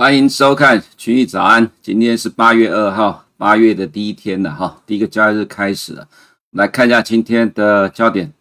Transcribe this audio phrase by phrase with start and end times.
[0.00, 1.70] 欢迎收看群益早安。
[1.82, 6.08] 今天是八月二号，八月的第一天了哈，第一个交易日开始了。
[6.52, 8.32] 来看一下今天的焦点。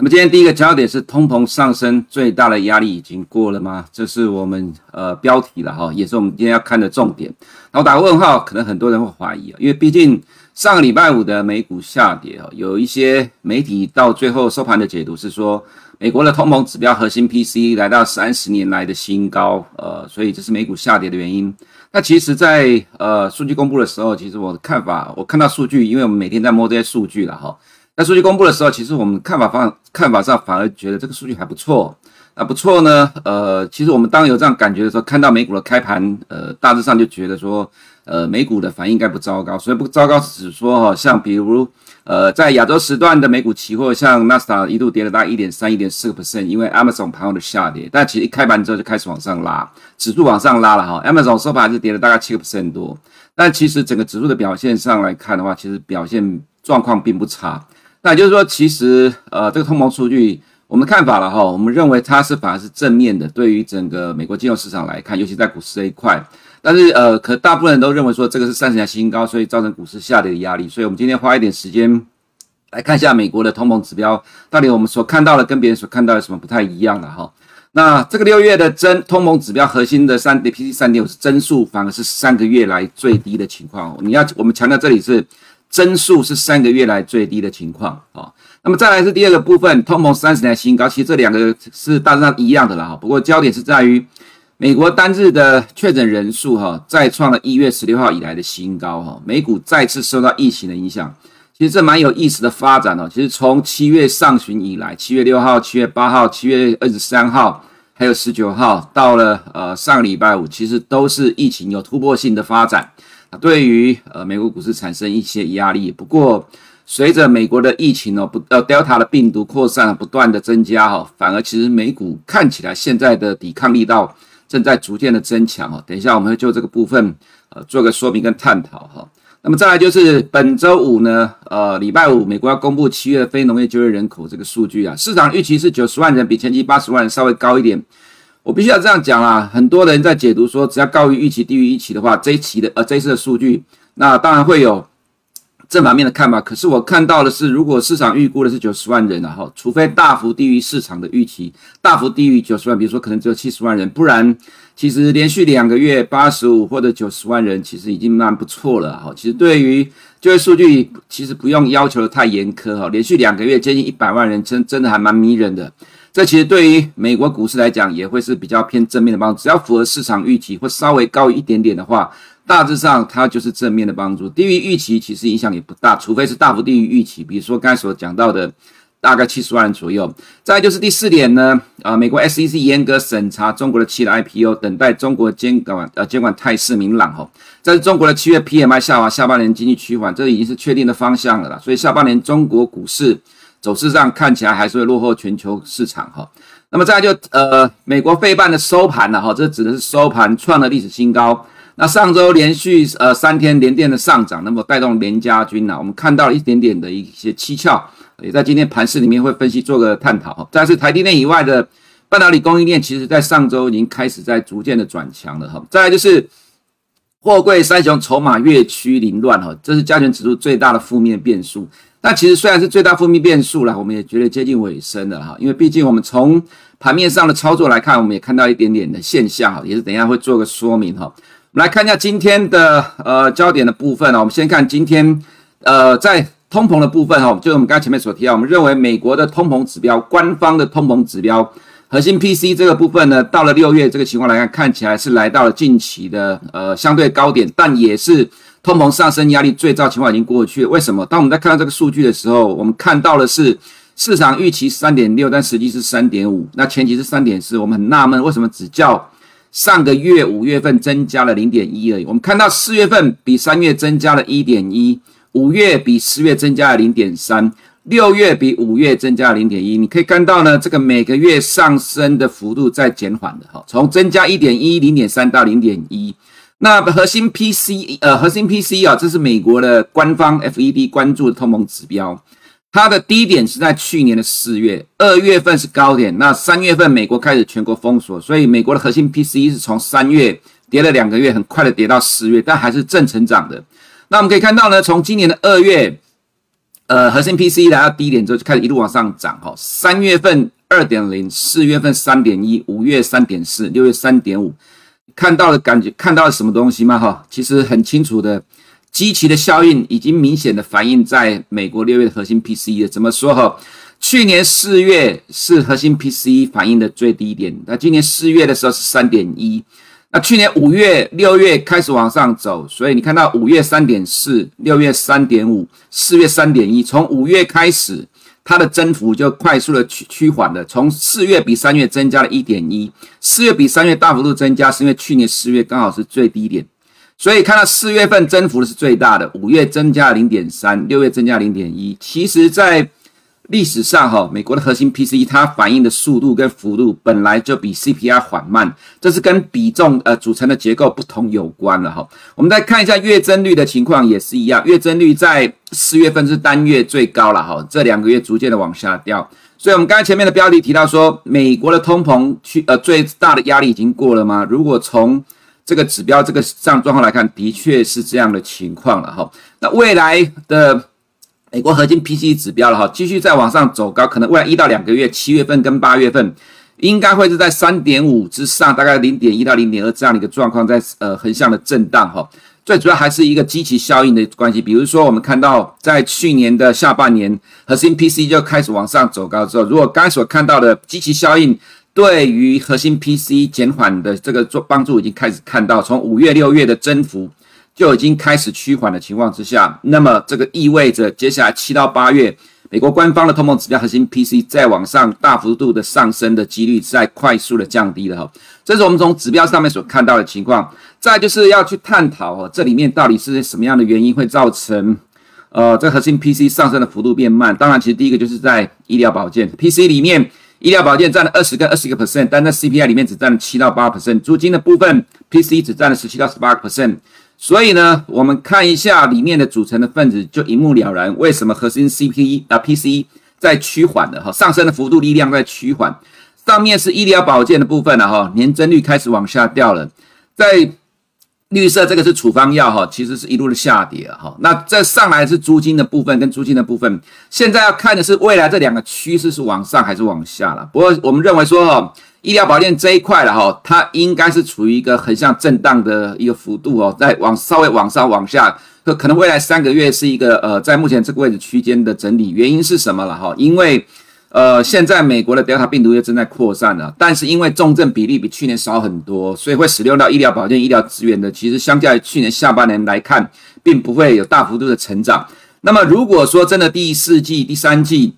[0.00, 3.84] 那么今天第一个焦点是通膨上升最大的压力已经过了吗？
[3.92, 7.34] 这是我们呃标题了哈，也是我们今天要看的重点。
[7.72, 10.22] 那我打个问号，可能很多人会怀疑啊，因为毕竟
[10.54, 15.64] 上个礼拜五的美股下跌啊，有一些媒体到最后收盘的解读是说。
[16.00, 21.52] 美国的通膨指标核心 P C 来到三十年来的新高，呃，所以这是美股下跌的原因。
[21.90, 27.58] 那其实在，在呃数据公布的时候，其实我的看法，我看到数据，因为我们每天在摸这些数据了哈。
[27.98, 31.92] 那数据公布的时候，其实我们看法方看法上反而觉得这个数据还不错。
[32.36, 37.68] 那不错呢，呃，其实我们当有这样感觉的时候，看到美股的开盘，呃，大致上就觉得说，
[38.04, 39.58] 呃，美股的反应应该不糟糕。
[39.58, 41.68] 所以不糟糕是说哈，像比如。
[42.04, 47.86] 呃，在亚洲时段的美股期货，像纳斯达一度跌了大概一点三、一点四个 percent，因为 Amazon 盘后的下跌。
[47.92, 51.02] 但其实一开盘之后就开始往上拉，指数往上拉了哈。
[51.04, 52.96] Amazon 收盘还是跌了大概七个 percent 多，
[53.34, 57.62] 但其实整个指数的表现上来看的话，其实表现状况并不差。
[58.02, 66.24] 那也就是说，其实呃，这个通膨数据我们的看法了哈，我们认为它是反而是正面的，对于整个美国金融市场来看，尤其在股市这一块。
[66.60, 70.68] 但是呃，可大部分人都认为说这个是三十年新高，所以造成股市下跌的压力。
[70.68, 72.04] 所以我们今天花一点时间
[72.70, 77.32] 来看一下美国的通膨指标，到底我们所看到的跟别人所看到的什么不太一样的哈。
[77.72, 83.96] 那这个六月的增通膨指标核心的三 PCE 三点五是增速，反而是三个月来最低的情况。
[84.00, 85.24] 你要我们强调这里是
[85.68, 88.32] 增速是三个月来最低的情况啊。
[88.62, 92.96] 那么再来是第二个部分，通膨三十年新高，其实这两个是大致上一样的了哈。
[92.96, 94.04] 不过焦点是在于。
[94.60, 101.14] 美国单日的确诊人数哈，再创了一月十六号以来的新高哈，美股再次受到疫情的影响，
[101.56, 103.08] 其实这蛮有意思的发展哦。
[103.08, 107.64] 其实从七月上旬以来，七月六号、七月八号、七月二十三号，
[107.94, 112.90] 还有十九号，到了呃上个礼拜五，其实都是疫情有突破性的发展，
[113.40, 115.90] 对于呃美国股市产生一些压力。
[115.92, 116.48] 不过
[116.86, 124.14] 随着美国的疫情哦不呃 Delta 的病毒扩散不断的增加哈，反而其实美股看起来现在的抵抗力道。
[124.48, 127.14] 正在逐渐的增强哦，等一下我们会就这个部分
[127.50, 129.06] 呃做个说明跟探讨哈。
[129.42, 137.78] 那么再来就是本周五呢，呃礼拜五美国要公布七月非农业就业人口这个数据啊，市场预期是九十万人，比前期八十万人稍微高一点。
[138.48, 143.62] 我必须要这样讲啊，很多人在解读说，只要高于预期、低于预期的话，这一期的呃这一次的数据，
[143.96, 144.86] 那当然会有。
[145.68, 154.34] 正反面的看法，可是我看到的是，如果市场预估的是九十万人，然后除非大幅低于市场的预期，大幅低于九十万，比如说可能只有七十万人，不然
[154.74, 159.12] 其实连续两个月八十五或者九十万人，其实已经蛮不错了哈。
[159.14, 159.86] 其实对于
[160.22, 165.70] 就业数据，其实不用要求的太严苛哈，连续两个月接近一百万人，真真的还蛮迷人的。
[166.12, 172.10] 这其实对于美国股市来讲，也会是比较偏正面的帮助，只要符合市场预期或稍微高一点点的话。
[172.48, 174.26] 大致上，它就是正面的帮助。
[174.26, 177.22] 低于预期，其实影响也不大，除非是大幅低于预期。
[177.22, 178.50] 比如说刚才所讲到的，
[179.02, 180.10] 大概七十万人左右。
[180.42, 187.28] 再就是第四点呢，啊，美国 SEC 严格审查中国的七大 IPO，等待中国监管呃监管态势明朗哈。
[187.62, 191.60] 这是中国的七月 PMI 下滑，下半年经济趋缓，这已经是确定的方向了啦。
[191.62, 193.14] 所以下半年中国股市
[193.60, 196.28] 走势上看起来还是会落后全球市场哈。
[196.70, 201.46] 那么再来就呃，美国费半的收盘了哈，这指的是收盘创了历史新高。
[201.76, 207.82] 那上周连续呃三天连电的上涨，那么带动联家军呐、我们看到了一点点的一些蹊跷，
[208.20, 210.46] 也在今天盘势里面会分析做个探讨。
[210.50, 211.66] 但是台积电以外的
[212.08, 215.64] 半导体供应链，其实在上周已经开始在逐渐的转强了哈。
[215.70, 216.28] 再来就是
[217.20, 221.66] 货柜三雄筹码越趋凌乱哈，这是加权指数最大的负面变数。
[222.00, 226.40] 但其实虽然是最大负面变数了，我们也觉得接近尾声了哈，因为毕竟我们从
[226.78, 231.12] 盘面上的操作来看，我们也看到一点点的现象哈，也是等一下会做个说明哈。
[231.50, 235.20] 我们来看一下今天的呃焦点的部分啊，我们先看今天
[235.64, 241.52] 呃在通膨的部分哈，就是我们刚才前面所提到，我们认为美国的通膨指标，官方的通膨指标
[241.88, 248.28] 核心 P C 这个部分呢，到了六月这个情况来看，看起来是来到了近期的呃相对高点，但也是
[248.62, 250.68] 通膨上升压力最糟情况已经过去了。
[250.68, 251.06] 为什么？
[251.06, 253.56] 当我们在看到这个数据的时候，我们看到的是
[253.96, 259.10] 市场预期三点六，但实际是三点五，那前期是三点四，我们很纳闷为什么只叫。
[259.50, 265.00] 上个月五月份增加了零点一而已，我们看到四月份比三月增加了一点一，
[265.32, 267.50] 五月比十月增加了零点三，
[267.84, 269.78] 六月比五月增加了零点一。
[269.78, 276.14] 你可以看到呢，这个每个月上升的幅度在减缓的哈，从增加一点一、零点三到零点一。
[276.58, 282.20] 那核心 P C 呃，核心 P C 啊，这是美国的官方 FED 关注的通膨指标。
[282.70, 286.16] 它的低点是在去年的四月，二月份是高点。
[286.18, 290.38] 那三月份美国开始全国封锁，所以美国的核心 P C 是从三月
[290.68, 293.62] 跌了两个月，很快的跌到四月，但还是正成长的。
[294.08, 295.98] 那我们可以看到呢，从今年的二月，
[296.88, 299.54] 呃，核心 P C 来到低点之后，就开始一路往上涨哈。
[299.56, 304.52] 三月份二点零，四月份三点一，五月三点四，六月三点五，
[305.18, 306.96] 看到了感觉看到了什么东西吗？
[306.96, 308.40] 哈，其实很清楚的，
[308.92, 312.88] 基期的效应已经明显的反映在美国六月的核心 PCE 了。
[312.88, 313.56] 怎么说哈？
[313.98, 319.60] 去年四月是核心 P C 反映的最低点，那今年四月的时候是三点一。
[320.12, 326.80] 那去年五月、六月开始往上走，所以你看到五月三点四，六月三点五，四月三点一。
[326.80, 328.06] 从五月开始，
[328.48, 330.64] 它的增幅就快速的趋趋缓了。
[330.64, 332.90] 从四月比三月增加了一点一，
[333.20, 336.64] 四月比三月大幅度增加，是因为去年四月刚好是最低点，
[337.18, 341.94] 所以看到四月份增幅的是最大的，五月增加零点三，六月增加零点一。
[342.00, 342.88] 其实，在
[343.48, 352.06] 历史上，哈，美国的核心 PCE 它反应的速度跟幅度本来就比 CPI 缓慢，这是跟比重呃组成的结构不同有关了哈。
[352.34, 359.26] 我们再看一下月增率的情况也是一样，月增率在四月份是单月最高了哈，这两个月逐渐的往下掉。
[359.56, 364.46] 所以，我们刚才前面的标题提到说，美国的通膨去呃最大的压力已经过了吗？
[364.50, 365.24] 如果从
[365.64, 369.30] 这个指标这个上状况来看，的确是这样的情况了哈。
[369.60, 370.84] 那未来的。
[371.50, 376.34] 美国核心 P C 指标了哈，继续再往上走高，可能未来一到两个月，七月份跟八月份，
[376.76, 382.28] 应该会是在三点五之上，大概零点一到零点二这样的一个状况，在呃横向的震荡哈。
[382.66, 391.58] 最主要还是一个积极效应的关系，比如说我们看到在去年的下半年，核心 P C 就开始往上走高之后，如果刚才所看到的积极效应
[391.94, 397.30] 对于核心 P C 减缓的这个做帮助已经开始看到，从五月六月的增幅。
[397.78, 402.36] 就已经开始趋缓的情况之下，那么这个意味着接下来七到八月，
[402.70, 408.32] 美国官方的通膨指标核心 P C 再往上大幅度的上升的几率在快速的降低了哈。
[408.64, 410.68] 这是我们从指标上面所看到的情况。
[410.98, 414.96] 再就是要去探讨哦，这里面到底是什么样的原因会造成
[415.50, 417.54] 呃这核心 P C 上升的幅度变慢？
[417.54, 420.28] 当然，其实第一个就是在医疗保健 P C 里面，
[420.58, 426.96] 医疗保健占了二十跟二十个 percent，但在 CPI 里面只占了七到八 percent，租金的部分 P C 只占了十七到十八个 percent。
[427.40, 431.16] 所以呢，我们看一下里面的组成的分子，就一目了然。
[431.18, 433.06] 为什么核心 CP 啊 PCE
[433.38, 435.96] 在趋缓的哈，上升的幅度力量在趋缓。
[436.44, 439.88] 上面是医疗保健的部分了哈，年增率开始往下掉了。
[440.34, 440.72] 在
[441.50, 444.36] 绿色这个是处方药哈，其实是一路的下跌哈。
[444.40, 447.00] 那这上来是租金的部分跟租金的部分，
[447.30, 450.68] 现在要看的是未来这两个趋势是往上还是往下了。
[450.72, 451.94] 不过我们认为说哈。
[452.28, 458.54] 医疗保健这一块了哈，它应该是处于一个横向震荡的一个幅度哦，在往稍微往上往下，
[458.84, 462.28] 可可能未来三个月是一个呃，在目前这个位置区间的整理。
[462.28, 463.32] 原因是什么了哈？
[463.38, 463.82] 因为
[464.28, 473.30] 呃，现在美国的 Delta 病毒又正在扩散了，但是因为重症比例比去年少很多，所以会使用到医疗保健医疗资源的，其实相较于去年下半年来看，
[473.62, 475.26] 并不会有大幅度的成长。
[475.62, 478.12] 那么如果说真的第四季、第三季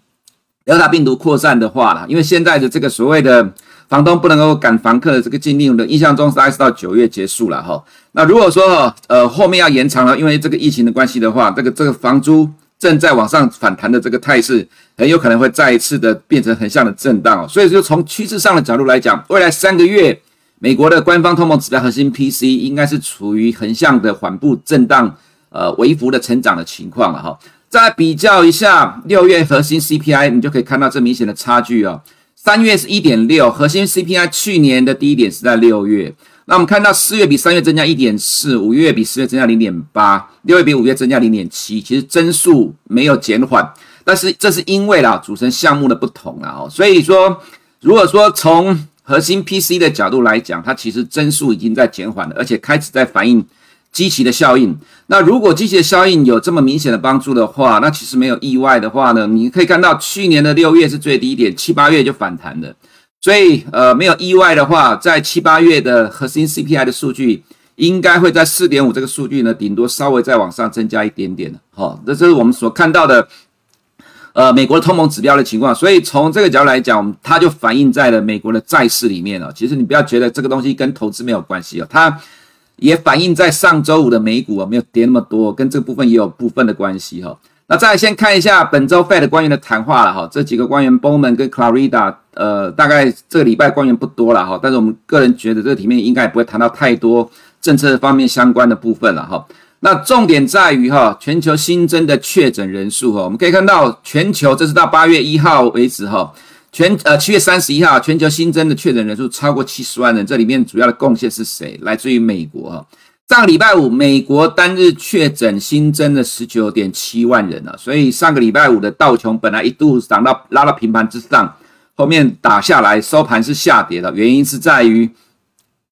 [0.67, 3.53] Delta 病毒扩散的话了，因为现在的这个所谓的
[3.90, 7.82] 房东不能够赶房客的这个禁令的印象中，大概是到九月结束了哈。
[8.12, 14.66] 那如果说呃后面要延长了，因为这个疫情的关系的话，这个这个房租正在往上反弹的这个态势，
[14.97, 17.47] 很有可能会再一次的变成横向的震荡。
[17.49, 20.16] 所以就从趋势上的角度来讲，未来三个月
[20.61, 25.16] 美国的官方通膨指标核心 P C 应该是处于横向的缓步震荡，
[25.49, 27.37] 呃微幅的成长的情况了哈。
[27.68, 32.00] 再比较一下六月核心 CPI，你就可以看到这明显的差距哦。
[32.42, 36.11] 三月是一点六，核心 CPI 去年的低点是在六月。
[36.47, 41.82] 那我们看到四月比三月增加一点四，五月比四月增加零点八，六月比五月增加零点七。
[41.82, 43.70] 其实增速没有减缓，
[44.04, 46.66] 但是这是因为啦组成项目的不同啦哦。
[46.70, 47.38] 所以说，
[47.82, 53.44] 如果说从核心 PC 的角度来讲，它其实增速已经在减缓了，而且开始在反映。
[53.92, 54.78] 积极的效应，
[55.09, 62.73] 那如果积极的效应有这么明显的帮助的话，那其实没有意外的话呢，你可以看到去年的六月是最低点，七八月就反弹了，
[63.20, 67.42] 所以呃没有意外的话，在七八月的核心 CPI 的数据
[67.75, 73.26] 应该会在四点五这个数据呢，顶多稍微再往上增加一点点的，好，这是我们所看到的，
[74.35, 79.52] 呃美国的通膨指标的情况，所以从这个角度来讲，它就反映在了美国的债市里面了。
[79.52, 82.16] 其实你不要觉得这个东西跟投资没有关系哦，它。
[82.80, 87.37] 也反映在上周五的美股啊，没有跌那么多，跟这部分也有部分的关系哈。
[87.68, 99.46] 那再来先看一下本周 Fed 官员的谈话了哈，这几个官员 Bowman 跟 Clarida，呃，大概这个礼拜官员不多了哈，但是我们个人觉得这里面应该也不会谈到太多政策方面相关的部分了哈。
[99.80, 106.32] 那重点在于哈，全球新增的确诊人数哈，我们可以看到全球这是到八月一号为止哈。
[106.73, 111.77] 全呃七月三十一号，全球新增的确诊人数超过七十万人，这里面主要的贡献是谁？
[111.83, 112.87] 来自于美国。
[113.29, 121.57] 上个礼拜五，美国单日确诊新增了十九点七万人啊，所以上个礼拜五的道琼本来一度涨到拉到平盘之上，
[121.97, 125.11] 后面打下来收盘是下跌的，原因是在于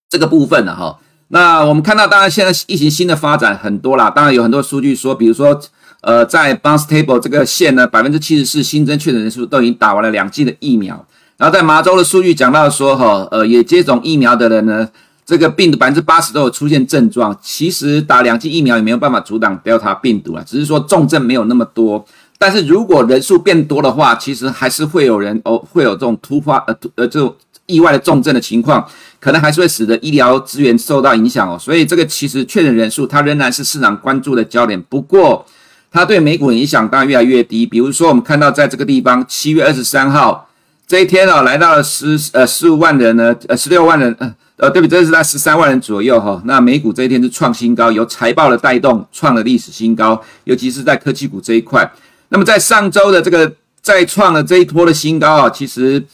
[0.09, 0.99] 这个部分了哈。
[1.29, 5.61] 那我们看到，当然现在疫情新的发展很多啦，当然有很多数据说，比如说。
[6.01, 11.05] 呃，在 Barnstable 这个县呢，百分之七十四新增确诊人数都已经打完了两剂的疫苗。
[11.37, 14.89] 然后在麻州的数据讲到说，哈，呃，也接种疫苗的人呢，
[15.25, 17.37] 这个病毒百分之八十都有出现症状。
[17.43, 22.05] 其实打两剂疫苗也没有办法阻挡 Delta 病毒啊，只是说重症没有那么多。
[22.39, 27.35] 但是如果人数变多的话，其实还是会有人哦，会有这种突发呃呃这种
[27.67, 28.89] 意外的重症的情况，
[29.19, 31.59] 可能还是会使得医疗资源受到影响哦。
[31.59, 34.81] 所以这个其实确诊人数它仍然是市场关注的焦点。
[34.89, 35.45] 不过，
[35.91, 37.65] 它对美股影响当然越来越低。
[37.65, 40.49] 比如说，我们看到在这个地方，七月二十三号
[40.87, 45.01] 这一天啊，来到了十呃十五万人呢，呃十六万人，呃呃，对不对？
[45.01, 46.41] 这是在十三万人左右哈。
[46.45, 51.91] 那美股这一天是创新高，由财报的带动创了历史新高，尤其是在科技股这一块。
[52.31, 56.05] 那么在上周的这个再创了这一波的新高啊，其实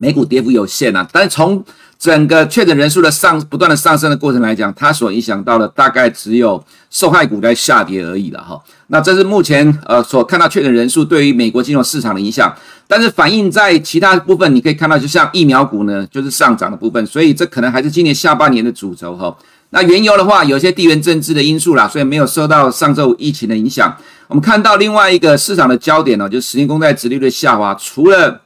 [0.00, 1.62] 美股跌幅有限啊，但是从
[1.98, 8.58] 整个确诊人数的上不断的上升的过程来讲，它所影响到的大概只有受害股在下跌而已了哈。
[8.86, 12.50] 那这是目前呃所看到确诊人数对于美国金融市场的影响，
[12.88, 19.36] 但是反映在其他部分，你可以看到，就像疫苗股呢，就是上涨的部分，所以这可能还是今年下半年的主轴哈。
[19.72, 23.94] 那原油的话，有些地缘政治的因素啦，所以没有受到上周五疫情的影响。
[24.26, 28.40] 我们看到另外一个市场的焦点呢，就是十年公债殖利率的下滑，除了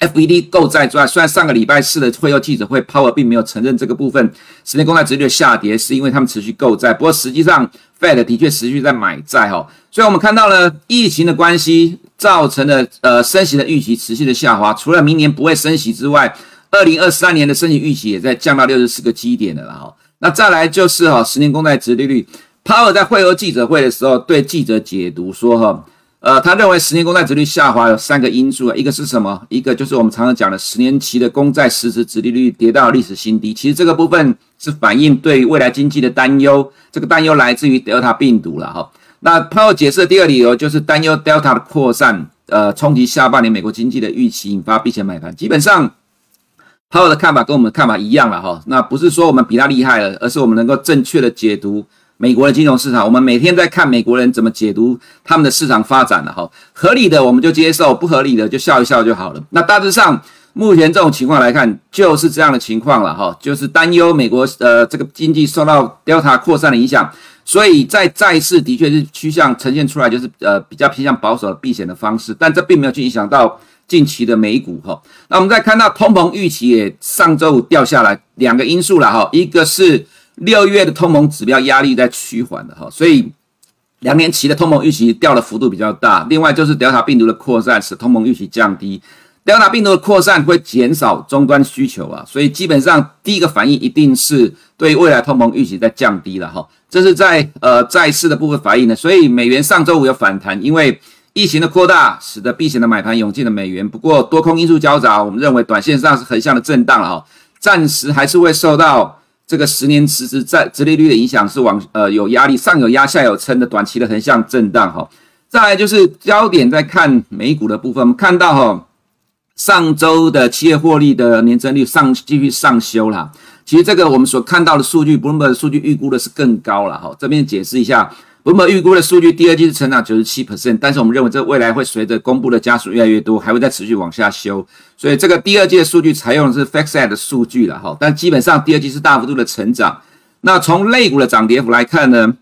[0.00, 4.32] FED 购债之外，虽然上个礼拜四的会后记者会，Powell 并没有承认这个部分
[4.64, 7.70] 十年公债殖利率下跌是因为他们持续购债，不过实际上
[8.00, 16.34] Fed 的确持续在买债哈，所以我们看到了疫情的关系造成了呃升息的预期持续的下滑，除了明年不会升息之外，
[16.70, 19.94] 二零二三年的升息预期也在降到六十四个基点的了哈。
[20.18, 22.26] 那再来就是哈十年公债殖利率
[22.64, 25.84] ，Powell 在会后记者会的时候对记者解读说哈。
[26.24, 29.38] 呃，他认为十年公债殖率下滑有三个因素啊，一个是什么？
[29.50, 33.52] 一个就是我们常常讲的十年期的公债实质殖利率跌到历史新低。
[33.52, 38.90] 其实这个部分是反映对未来经济的担忧，这个担忧来自于 Delta 病毒了哈。
[39.20, 45.36] 那 Powell 解释的第二理由就是担忧 Delta 的扩散，呃，冲击下半年美国经济的预期，引发避险买盘。
[45.36, 45.94] 基本上
[46.90, 48.62] ，Powell 的看法跟我们的看法一样了哈。
[48.64, 51.84] 那不是说我们比他厉害了，而是我们能够正确的解读。
[52.16, 59.42] 美国的金融市场，我们每天在看美国人怎么解读他们的市场发展了哈，合理的我们就接受，不合理的就笑一笑就好了。
[59.50, 67.12] 那大致上目前这种情况来看，就是这样的情况了哈，就是担忧美国呃这个经济受到 Delta 扩散的影响，
[67.44, 75.02] 所以在债市的确是趋向呈现出来就是呃比较偏向保守的避险的方式，但这并没有去影响到近期的美股哈。
[75.28, 80.06] 那我们再看到通膨预期也上周五掉下来，两个因素了哈，一个是。
[80.36, 83.30] 六月的通膨指标压力在趋缓的哈，所以
[84.00, 86.26] 两年期的通膨预期掉的幅度比较大。
[86.28, 89.00] 另外就是德尔塔病毒的扩散使通膨预期降低，
[89.44, 96.66] 德尔塔病毒的扩散会减少终端需求啊，所以基本上第一个反应一定是对未来通膨预期在降低了哈。
[96.90, 101.00] 这是在呃债市的部分反应呢，所以美元上周五有反弹，因为
[101.32, 103.88] 疫情的扩大使得避险的买盘涌进了美元。
[103.88, 107.24] 不过多空因素交杂，我们认为短线上是横向的震荡了哈，
[107.60, 109.20] 暂时还是会受到。
[109.46, 115.08] 这个十年实质债殖利率的影响是往呃有压力，上有压下有撑的短期的横向震荡哈。
[115.48, 118.86] 再来就是焦点在看美股的部分，我们看到哈
[119.56, 123.30] 上周的企业获利的年增率上继续上修了。
[123.64, 127.14] 其实这个我们所看到的数据，Bloomberg 的数据预估的是更高了哈。
[127.18, 128.10] 这边解释一下。
[128.44, 134.64] 我们预估的数据，第二季是成长九十七 percent，但是我们认为这未来会随着公布的家数越来越多，还会再持续往下修，
[134.98, 139.98] 所以这个第二季的数据采用的是 FactSet 的数据了哈，但基本上第二季是大幅度的成长。
[140.42, 142.34] 那从类股的涨跌幅来看呢，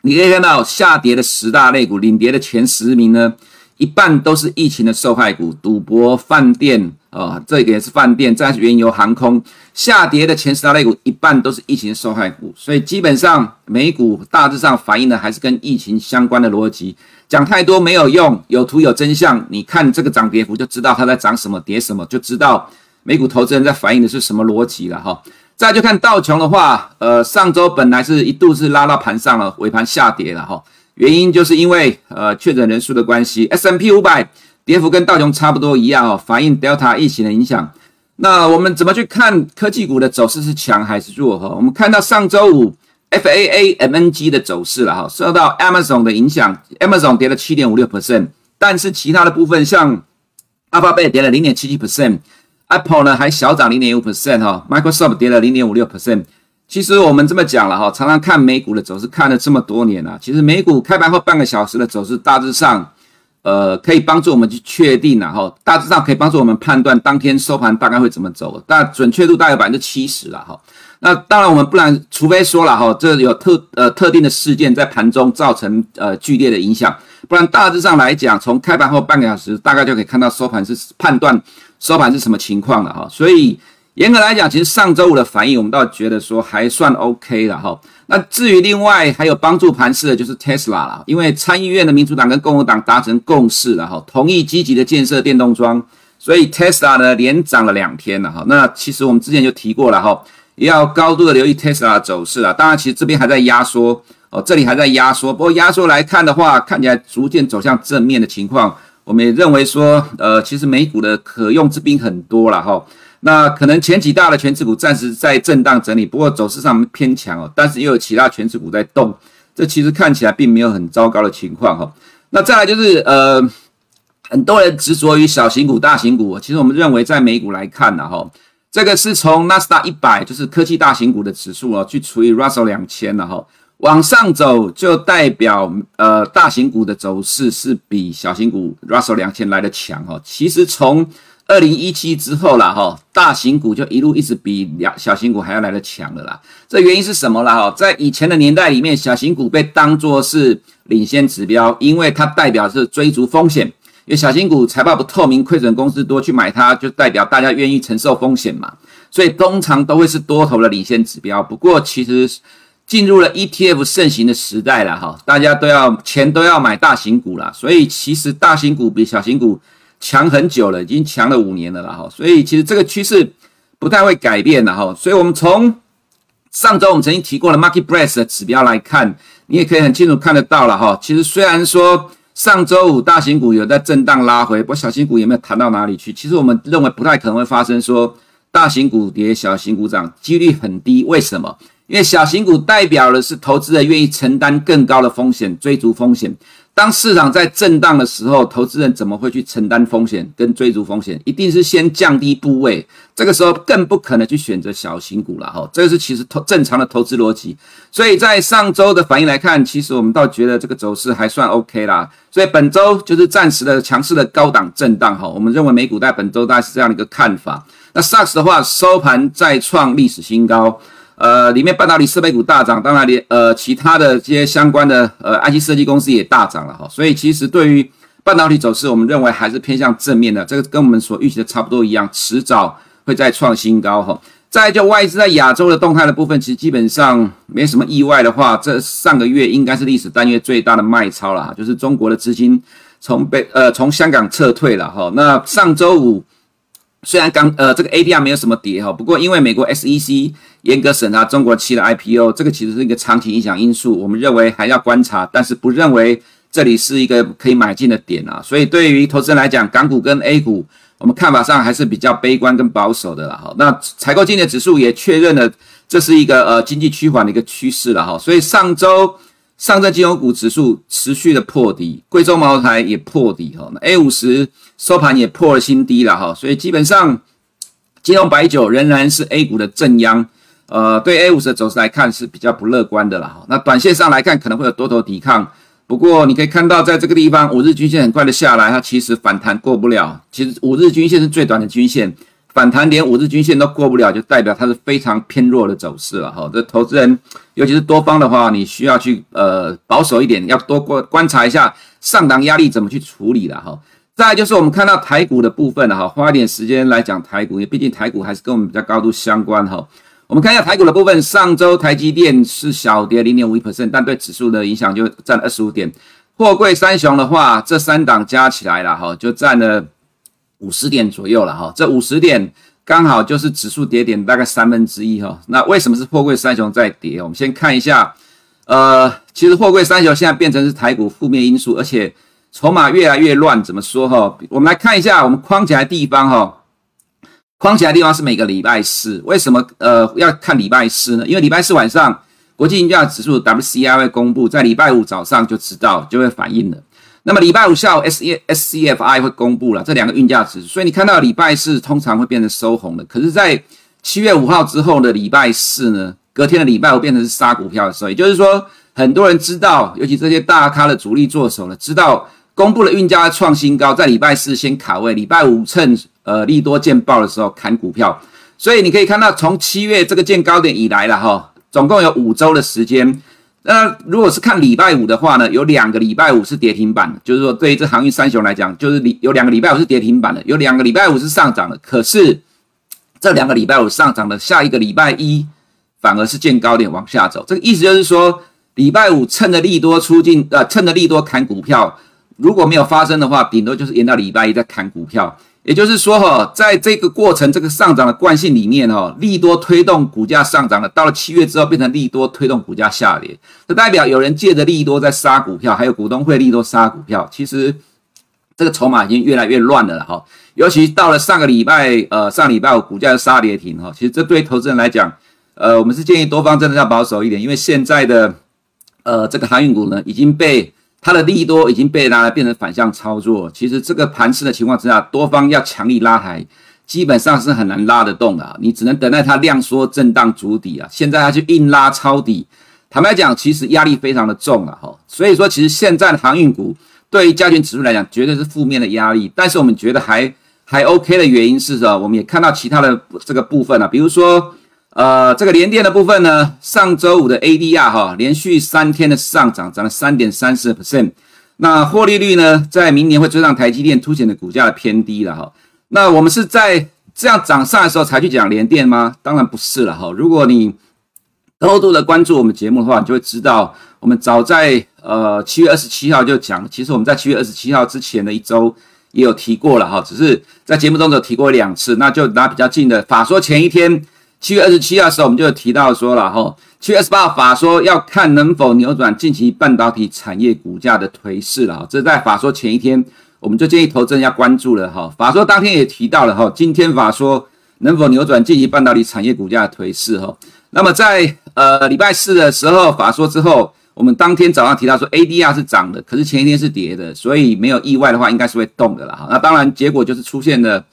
[0.00, 3.34] 你可以看到下跌的十大类股，领跌的前十名呢，
[3.76, 6.92] 一半都是疫情的受害股，赌博、饭店。
[7.16, 9.42] 啊、哦，这个也是饭店，再是原油、航空
[9.72, 16.94] 下跌的前十大类股，一半都是疫情受害股，所以基本上美股大致上反映的还是跟疫情相关的逻辑。
[17.26, 22.68] 讲太多没有用，有图有真相，你看这个涨跌幅就知道它在涨什么，跌什么，就知道
[23.02, 25.22] 美股投资人在反映的是什么逻辑了哈。
[25.56, 30.62] 再就看道琼的话，呃，上周本来是一度是拉到盘上了，尾盘下跌了哈，
[30.96, 34.26] 原因就是因为呃确诊人数的关系，S&P 500。
[34.66, 37.70] 跌幅跟道琼差不多一样哦，反映 Delta 疫情的影响。
[38.16, 41.48] 那我们怎么去看科技股的走势是强还是弱哈？
[41.54, 42.74] 我们看到上周五
[43.10, 48.26] FAAMNG 的走势了哈，受到 Amazon 的影响，Amazon 跌了七点五六 percent，
[48.58, 50.02] 但是其他的部分像
[50.72, 56.24] Alphabet 跌了零点七七 percent，Apple 呢还小涨零点五 percent 哈，Microsoft 跌了零点五六 percent。
[56.66, 62.92] 其实我们这么讲了哈，常常看美股的走势，看了这么多年了，其实美股开盘后半个小时的走势，大致上，
[63.46, 70.60] 呃，可以帮助我们去确定了哈，大致上可以帮助我们判断当天收盘大概会怎么走，但准确度大概百分之七十了哈。
[70.98, 76.92] 那当然我们不然，除非说了哈，这有特呃特定的事件在盘中造成呃剧烈的影响，
[77.28, 81.40] 不然大致上来讲，从开盘后半个小时大概就可以看到收盘是判断
[81.78, 83.56] 收盘是什么情况了哈，所以。
[83.96, 87.80] 严格来讲，其实上周五的反应，我们倒觉得说还算 OK 了哈。
[88.08, 95.84] 那至于另外还有帮助盘势的，就是 Tesla 了，因为参议院的民主党跟共和党达成共识了哈，同意积极的建设电动桩，
[96.18, 98.44] 所以 Tesla 呢连涨了两天了哈。
[98.46, 100.22] 那其实我们之前就提过了哈，
[100.54, 102.52] 要高度的留意 Tesla 的走势啊。
[102.52, 108.76] 当然，其实这边还在压缩哦，这里还在压缩，不过压缩来看的话，看起来逐渐走向正面的情况。
[109.02, 112.84] 我们也认为说，呃，其实美股的可用之兵很多了哈。
[113.20, 119.14] 那可能前几大的权值股暂时在震荡整理，不过走势上偏强哦，但是又有其他权值股在动，
[119.54, 121.92] 这其实看起来并没有很糟糕的情况哈。
[122.30, 123.40] 那再来就是呃，
[124.28, 128.28] 很多人执着于小型股、大型股，其实我们认为在美股来看呢哈，
[128.70, 133.44] 这个是从纳斯达一百就是科技大型股的指数哦，去除以 Russell 两千了哈，
[133.78, 140.20] 往上走就代表呃大型股的走势是比小型股 Russell 两千来的强哈。
[140.22, 141.08] 其实从
[141.48, 146.40] 二零一七之后啦，哈，大型股就一路一直比两小型股还要来得强了啦。
[146.68, 147.54] 这原因是什么啦？
[147.54, 153.64] 哈，在以前的年代里面，小型股被当作是领先指标，因为它代表是追逐风险。
[154.06, 158.72] 因为小型股财报不透明，亏损公司多，去买它就代表大家愿意承受风险嘛。
[159.08, 161.40] 所以通常都会是多头的领先指标。
[161.40, 162.28] 不过其实
[162.88, 169.60] 进入了 ETF 盛行的时代了，哈，大家都要钱都要买大型股了，所以其实大型股比小型股。
[170.00, 173.32] 强很久了，已经强了五年了啦哈，所以其实这个趋势
[173.78, 174.94] 不太会改变了哈。
[174.94, 175.74] 所以我们从
[176.50, 180.98] 上周我们曾经提过的 Marketplace 的指标来看，你也可以很清楚看得到了哈。
[181.02, 186.12] 其实虽然说上周五大型股有在震荡拉回，不过小型股有没有弹到哪里去？
[186.12, 188.16] 其实我们认为不太可能会发生说
[188.50, 191.04] 大型股跌，小型股涨，几率很低。
[191.04, 191.56] 为什么？
[191.86, 196.34] 因为小型股代表的是投资者愿意承担更高的风险，追逐风险。
[196.76, 201.18] 当市场在震荡的时候，投资人怎么会去承担风险跟追逐风险？
[201.24, 205.66] 一定是先降低部位，这个时候更不可能去选择小型股了哈。
[205.72, 207.56] 这个是其实投正常的投资逻辑。
[207.90, 212.06] 所以在上周的反应来看，其实我们倒觉得这个走势还算 OK 啦。
[212.30, 215.26] 所以本周就是暂时的强势的高档震荡哈。
[215.26, 217.66] 我们认为美股在本周大概是这样的一个看法。
[217.94, 220.78] 那 SARS 的话，收盘再创历史新高。
[221.16, 227.90] 呃，里面半导体设备股大涨，当然连呃其他的这些相关的呃 IC 设计公司也大涨了哈，所以其实对于
[228.22, 234.20] 半导体走势，我们认为还是偏向正面的，这个跟我们所预期的差不多一样，迟早会再创新高哈。
[234.50, 242.62] 再就外资在亚洲的动态的部分，其实基本上没什么意外的话，这上个月应该是历史单月最大的卖超了，就是中国的资金
[243.00, 245.10] 从北呃从香港撤退了哈。
[245.14, 246.22] 那上周五。
[247.06, 258.42] 虽然刚呃这个 ADR 没有什么跌哈，不过因为美国 SEC 严格审查中国企业的 IPO，这个其实是一个长期影响因素，我们认为还要观察，但是不认为这里是一个可以买进的点啊。
[258.44, 260.66] 所以对于投资人来讲，港股跟 A 股，
[260.98, 263.54] 我们看法上还是比较悲观跟保守的了哈。
[263.56, 265.48] 那采购经理指数也确认了，
[265.88, 268.18] 这是一个呃经济趋缓的一个趋势了哈。
[268.18, 269.14] 所以上周。
[269.58, 277.18] 上证金融股指数持续的破底，贵州茅台也破底哈，那 A 五十收盘也破了新低了哈，所以基本上
[278.02, 280.26] 金融白酒仍然是 A 股的正央，
[280.68, 283.46] 呃，对 A 五十的走势来看是比较不乐观的了哈。
[283.48, 285.50] 那短线上来看可能会有多头抵抗，
[285.86, 292.14] 不过你可以看到在这个地方五日均线很快的下来，它其实反弹过不了，其实五日均线是最短的均线。
[292.56, 296.48] 反弹连五日均线都过不了，就代表它是非常偏弱的走势了哈。
[296.50, 297.18] 这投资人，
[297.52, 303.78] 尤其是多方的话，你需要去呃保守一点，要多观观察一下上档压力怎么去处理了哈。
[304.14, 309.86] 再就是我们看到台股的部分了哈，花一点时间来讲台股，因为毕竟台股还是跟我们比较高度相关哈。
[310.26, 315.92] 我们看一下台股的部分，上周台积电是小跌零点五一 percent，但对指数的影响就占二十五点。
[316.38, 319.84] 货柜三雄的话，这三档加起来了哈，就占了。
[320.58, 322.52] 五十点左右了哈，这五十点
[322.84, 325.40] 刚好就是指数跌点大概三分之一哈。
[325.48, 327.20] 那为什么是货柜三雄在跌？
[327.20, 328.14] 我们先看一下，
[328.66, 332.14] 呃，其实货柜三雄现在变成是台股负面因素，而且
[332.52, 333.62] 筹码越来越乱。
[333.62, 334.38] 怎么说哈？
[334.48, 336.62] 我们来看一下，我们框起来地方哈，
[337.58, 339.20] 框起来地方是每个礼拜四。
[339.26, 341.26] 为什么呃要看礼拜四呢？
[341.26, 342.22] 因为礼拜四晚上
[342.54, 346.78] 国际金价指数 WCI 会公布，在礼拜五早上就知道就会反映了。
[347.28, 353.04] 那么礼拜五下午 S E S C F I 会公布了这两个运价指，所以你看到礼拜四通常会变成收红的。
[353.06, 353.60] 可是，在
[354.00, 368.16] 七月五号之后的礼拜四呢，隔天的礼拜五变成是杀股票的时候，也就是说，很多人知道，尤其这些大咖的主力做手呢，知道公布了运价创新高，在礼拜四先卡位，礼拜五趁呃利多见报的时候砍股票。
[368.56, 373.20] 所以你可以看到，从七月这个见高点以来了哈，总共有五周的时间。
[373.66, 381.76] 那如果是看礼拜五的话呢，有两个礼拜五是跌停板的，就是说对于这航运三雄来讲，就是有两个礼拜五是跌停板的，有两个礼拜五是上涨的。
[381.78, 382.40] 可是
[383.20, 385.44] 这两个礼拜五上涨的，下一个礼拜一
[386.00, 387.44] 反而是见高点往下走。
[387.46, 388.40] 这个意思就是说，
[388.76, 391.98] 礼拜五趁着利多出尽，呃，趁着利多砍股票，
[392.36, 395.36] 如果没有发生的话，顶多就是延到礼拜一再砍股票。
[395.66, 400.88] 也就是说，哈，在这个过程，这个上涨的惯性里面，哈，利多推动股价上涨了。
[400.90, 407.28] 到了七月之后，变成利多推动股价下跌，这代表有人借着利多在杀股票，还有股东会利多杀股票。
[407.32, 407.74] 其实
[408.56, 410.24] 这个筹码已经越来越乱了，哈。
[410.54, 413.90] 尤其到了上个礼拜，呃，上礼拜五股价杀跌停，哈。
[413.92, 415.12] 其实这对投资人来讲，
[415.54, 418.32] 呃，我们是建议多方真的要保守一点，因为现在的，
[419.02, 420.72] 呃，这个航运股呢已经被。
[421.00, 426.44] 它的利多已经被拿来变成反向操作，其实这个盘势的情况之下，多方要强力拉抬，
[426.84, 430.88] 基本上是很难拉得动的，你只能等待它量缩震荡筑底啊。
[430.90, 432.46] 现在它去硬拉抄底，
[432.90, 434.92] 坦白讲，其实压力非常的重啊，哈。
[435.06, 436.74] 所以说，其实现在的航运股
[437.08, 439.30] 对于加权指数来讲，绝对是负面的压力。
[439.34, 444.52] 但是我们觉得还还 OK 的原因是说，我们也看到其他的这个部分啊，比如说。
[444.96, 451.12] 呃，这个联电的部分呢，上周五的 ADR 哈，连续三天的上涨，涨了三点三四 percent。
[451.58, 455.52] 那获利率呢，在明年会追上台积电，凸显的股价的偏低了哈。
[455.88, 459.14] 那我们是在这样涨上的时候才去讲联电吗？
[459.20, 460.10] 当然不是了哈。
[460.16, 460.74] 如果你
[461.58, 468.74] 高度的关注我们节目的话，你就会知道，我们早在呃七月二十七号就讲，其实我们在七月二十七号之前的一周
[469.12, 474.02] 也有提过了哈，只是在节目中只有提过两次，那就拿比较近的法说前一天。
[474.46, 483.04] 七月二十七号的时候，我们就提到说了哈，七月二十八号法说要看能否扭转近期半导体产业股价的颓势了哈，这在法说前一天，
[483.40, 485.12] 我们就建议投资人要关注了哈。
[485.18, 490.32] 法说当天也提到了哈，今天法说能否扭转近期半导体产业股价的颓势哈。
[490.70, 499.26] 那么在呃礼拜四的时候法说之后，我们当天早上提到说 ADR 是涨的，可是前一天是跌的，所以没有意外的话，应该是会动的了哈。
[499.28, 500.84] 那当然结果就是出现了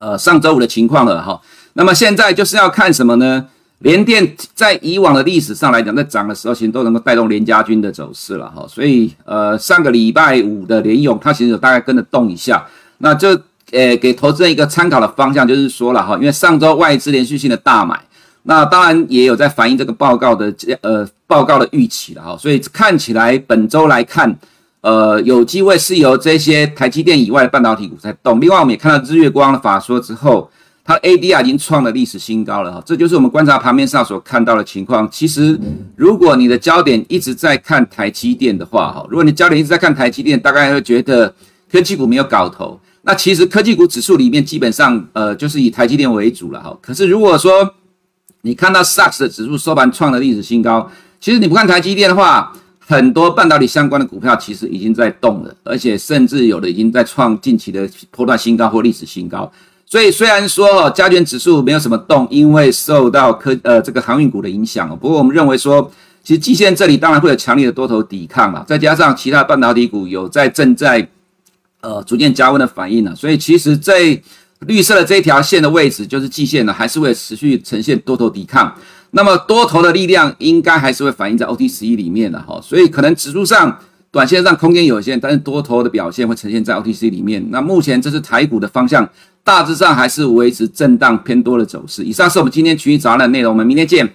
[0.00, 1.40] 呃上周五的情况了哈。
[1.74, 3.46] 那么现在就是要看什么呢？
[3.80, 8.64] 联电在以往的历史上来讲，在涨的时候，其实都能够带动联家军的走势了哈。
[8.66, 12.64] 所以，呃，上个礼拜五的联咏，它其实有大概跟着动一下，
[12.98, 13.28] 那就
[13.72, 18.00] 呃给投资人一个参考的方向，就是说了哈，因为上周外资连续性的大买，
[18.44, 22.36] 那当然也有在反映这个报告的呃报告的预期了哈。
[22.38, 24.34] 所以看起来本周来看，
[24.80, 28.40] 呃，有机会是由这些台积电以外的半导体股在动。
[28.40, 30.48] 另外，我们也看到日月光的法说之后。
[30.86, 35.10] 它 ADR 已经创了历史新高了哈，这就是我们观察盘面上所看到的情况。
[35.10, 35.58] 其实，
[35.96, 41.34] 如果你的焦点一直在看台积电的话哈，如果你焦点一直在看台积电，大概会觉得
[41.72, 42.78] 科技股没有搞头。
[43.00, 46.78] 那其实科技股指数里面基本上呃就是以台积电为主了哈。
[46.82, 47.74] 可是如果说
[48.42, 59.50] 你看到 SAX 的指数收盘创了历史新高，其实你不看台积电的话，很多半导体相关的股票其实已经在动了，而且甚至有的已经在创近期的波段新高或历史新高。
[59.94, 65.88] 所以虽然说加权指数没有什么动，因为受到科呃这个航运股的影响，不过我们认为说，
[66.24, 71.08] 其实季线这里当然会有强烈的多头抵抗嘛，再加上其他半导体股有在正在
[71.80, 74.20] 呃逐渐加温的反应呢，所以其实在
[74.66, 78.74] 绿色的这条线的位置就是季线呢，还是会持续呈现多头抵抗。
[79.12, 83.78] 那么多头的力量应该还是会反映在 OTC 里面的哈，所以可能指数上
[84.14, 87.44] 短线上空间有限，但是多头的表现会呈现在 OTC 里面。
[87.50, 89.10] 那目前这是台股的方向。
[89.42, 92.04] 大致上还是维持震荡偏多的走势。
[92.04, 94.08] 以上是我们今天群益早安的内容，我们明天见。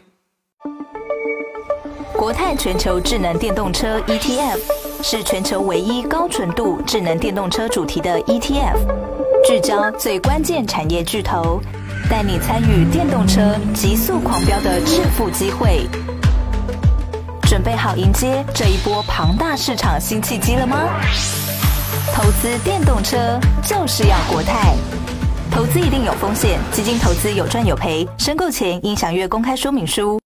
[2.14, 4.60] 国泰全球智能电动车 ETF
[5.04, 8.78] 是全球唯一高纯度智能电动车主题的 ETF，
[9.46, 11.62] 聚焦最关键产业巨头，
[12.10, 15.86] 带你参与电动车急速狂飙的致富机会。
[17.50, 20.88] 准备好迎接这一波庞大市场新契机了吗？
[22.14, 24.76] 投资电动车就是要国泰。
[25.50, 30.20] 投资一定有风险，基金投资有赚有赔，申购前应详阅公开说明书。